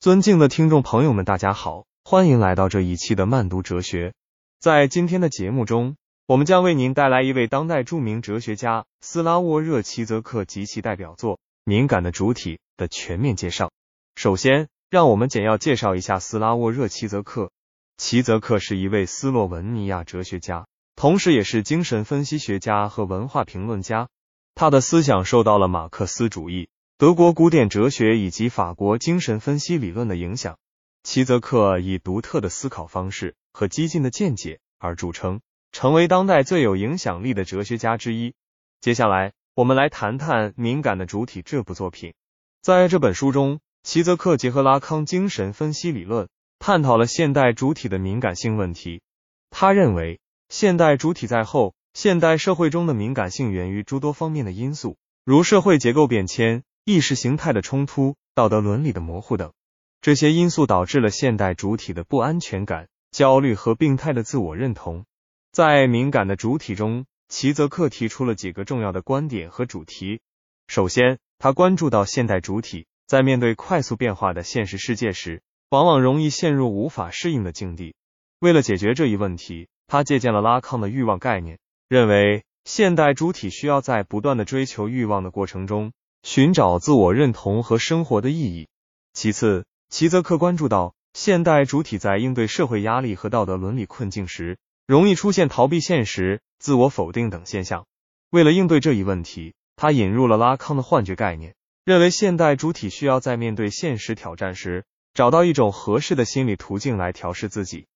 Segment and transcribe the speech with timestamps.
[0.00, 4.14] 尊敬的听众朋友们，大家好，欢迎来到这一期的慢读哲学。
[4.58, 11.34] 在今天的节目中，我们将为您带来一位当代著名哲学家斯拉沃热齐泽克及其代表作
[11.64, 13.70] 《敏感的主体》的全面介绍。
[14.14, 17.50] 首先，让我们简要介绍一下斯拉沃热齐泽克。
[17.98, 24.08] 齐泽克是一位斯洛文尼亚哲学家，同时也是精神分析学家和文化评论家。
[24.54, 26.70] 他的思想受到了马克思主义。
[27.00, 30.58] 德国古典哲学以及法国精神分析理论的影响，
[31.02, 35.40] 齐泽克以独特的思考方式和激进的见解而著称，
[35.72, 38.34] 成为当代最有影响力的哲学家之一。
[38.82, 42.12] 接下来，我们来谈谈《敏感的主体》这部作品。
[42.60, 46.28] 在这本书中，齐泽克结合拉康精神分析理论，
[46.58, 49.00] 探讨了现代主体的敏感性问题。
[49.48, 50.20] 他认为，
[50.50, 56.62] 现代主体在后现代社会中的敏感性源于诸多方面的因素，如社会结构变迁。
[56.90, 59.52] 意识形态的冲突、道德伦理的模糊等，
[60.00, 65.04] 这些因素导致了现代主体的不安全感、焦虑和病态的自我认同。
[65.52, 70.20] 在敏感的主体中，齐泽克提出了几个重要的观点和主题。
[70.66, 77.94] 首先，他关注到现代主体在面对快速变化的现实世界时，往往容易陷入无法适应的境地。
[78.40, 85.92] 为了解决这一问题，他借鉴了拉康的欲望概念，认为现代主体需要在不断的追求欲望的过程中。
[86.22, 88.68] 寻找自我认同和生活的意义。
[89.12, 97.86] 其次，齐泽克关注到现代主体在应对社会压力和道德伦理困境时，容易出现逃避现实、自我否定等现象。
[98.30, 101.54] 为了应对这一问题，他引入了拉康的幻觉概念，
[101.84, 107.86] 认为现代主体需要在面对现实挑战时，找到一种合适的心理途径来调试自己，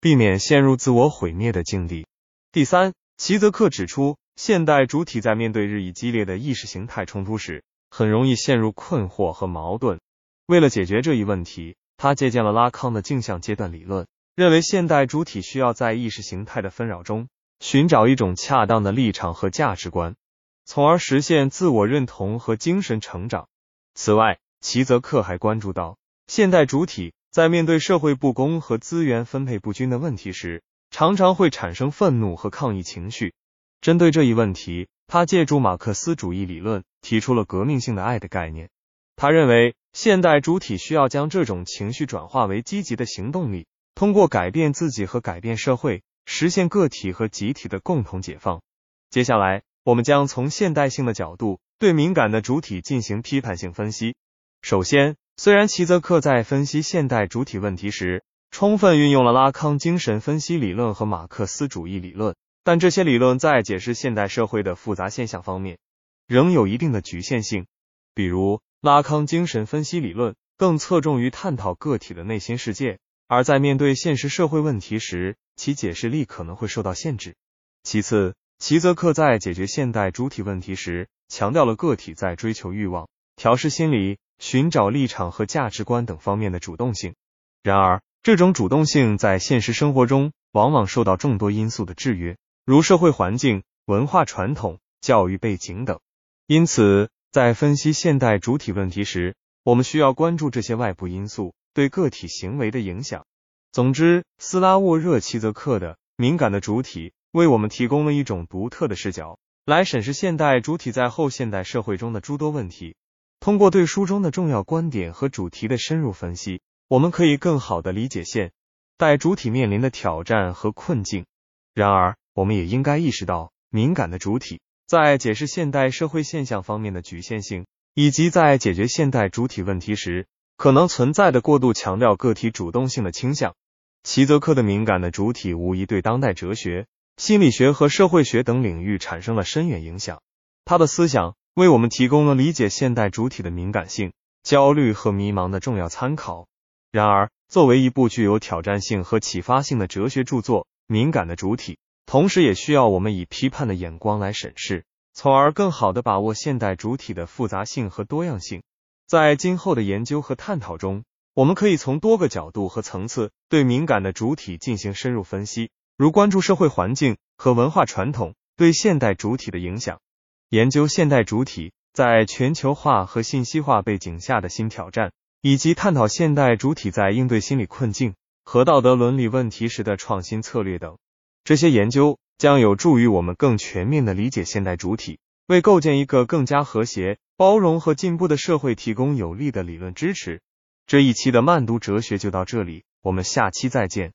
[0.00, 2.06] 避免陷入自我毁灭的境地。
[2.50, 7.62] 第三，齐泽克指出，现代主体在面对日益激烈的意识形态冲突时，
[7.96, 10.00] 很容易陷入困惑和矛盾。
[10.46, 17.28] 为了解决这一问题，他借鉴了拉康的镜像阶段理论，认为现代主体需要在意识形态的纷扰中
[17.60, 20.16] 寻找一种恰当的立场和价值观，
[20.64, 23.46] 从而实现自我认同和精神成长。
[23.94, 33.34] 此外，齐泽克还关注到，现代主体在面对社会不公和资源分配不均的问题时，常常会产生愤怒和抗议情绪。
[33.80, 36.82] 针对这一问题，他借助马克思主义理论。
[37.00, 38.68] 提出了革命性的爱的概念。
[39.14, 48.60] 他认为，现代主体需要将这种情绪转化为积极的行动力，通过改变自己和改变社会，实现个体和集体的共同解放。
[49.08, 54.16] 接下来，我们将从现代性的角度对敏感的主体进行批判性分析。
[54.62, 65.78] 首先，虽然齐泽克在分析现代主体问题时，充分运用了拉康精神分析理论和马克思主义理论，但这些理论在解释现代社会的复杂现象方面。
[66.26, 67.66] 仍有一定的局限性，
[68.14, 72.98] 比如拉康精神分析理论更侧重于探讨个体的内心世界，
[73.28, 77.36] 而在面对现实社会问题时，其解释力可能会受到限制。
[77.82, 87.14] 其次，齐泽克在解决现代主体问题时，强调了个体在追求欲望、调试心理、寻找立场和价值观等方面的主动性。
[87.62, 96.00] 然而，这种主动性在现实生活中往往受到众多因素的制约，如社会环境、文化传统、教育背景等。
[96.46, 103.26] 因此，在分析现代主体问题时，我们需要关注这些外部因素对个体行为的影响。
[103.70, 112.96] 总之，斯拉沃热齐泽克的敏感的主体为我们提供了一种独特的视角，来审视现代主体在后现代社会中的诸多问题。
[113.40, 118.52] 通过对书中的重要观点和主题的深入分析，我们可以更好地理解现
[118.96, 121.26] 代主体面临的挑战和困境。
[121.74, 124.60] 然而，我们也应该意识到，敏感的主体。
[124.86, 127.64] 在解释现代社会现象方面的局限性，
[127.94, 130.26] 以及在解决现代主体问题时
[130.56, 133.54] 可能存在的过度强调个体主动性的倾向，
[134.02, 136.86] 齐泽克的敏感的主体无疑对当代哲学、
[137.16, 140.20] 心理学和社会学等领域产生了深远影响。
[140.64, 144.12] 他的思想为我们提供了理解现代主体的敏感性、
[144.42, 146.46] 焦虑和迷茫的重要参考。
[146.90, 151.72] 然而，作为一部具有挑战性和启发性的哲学著作，《敏感的主体》。
[152.06, 158.62] 同时，也需要我们以批判的眼光来审视，从而更好的把握现代主体的复杂性和多样性。
[159.06, 161.04] 在今后的研究和探讨中，
[161.34, 170.00] 我们可以从多个角度和层次对敏感的主体进行深入分析，如关注社会环境和文化传统对现代主体的影响，
[170.50, 178.14] 研究现代主体在全球化和信息化背景下的新挑战，以及探讨现代主体在应对心理困境
[178.44, 180.96] 和道德伦理问题时的创新策略等。
[181.44, 190.40] 这些研究将有助于我们更全面的理解现代主体，为构建一个更加和谐、包容和进步的社会提供有力的理论支持。
[190.86, 194.14] 这一期的慢读哲学就到这里，我们下期再见。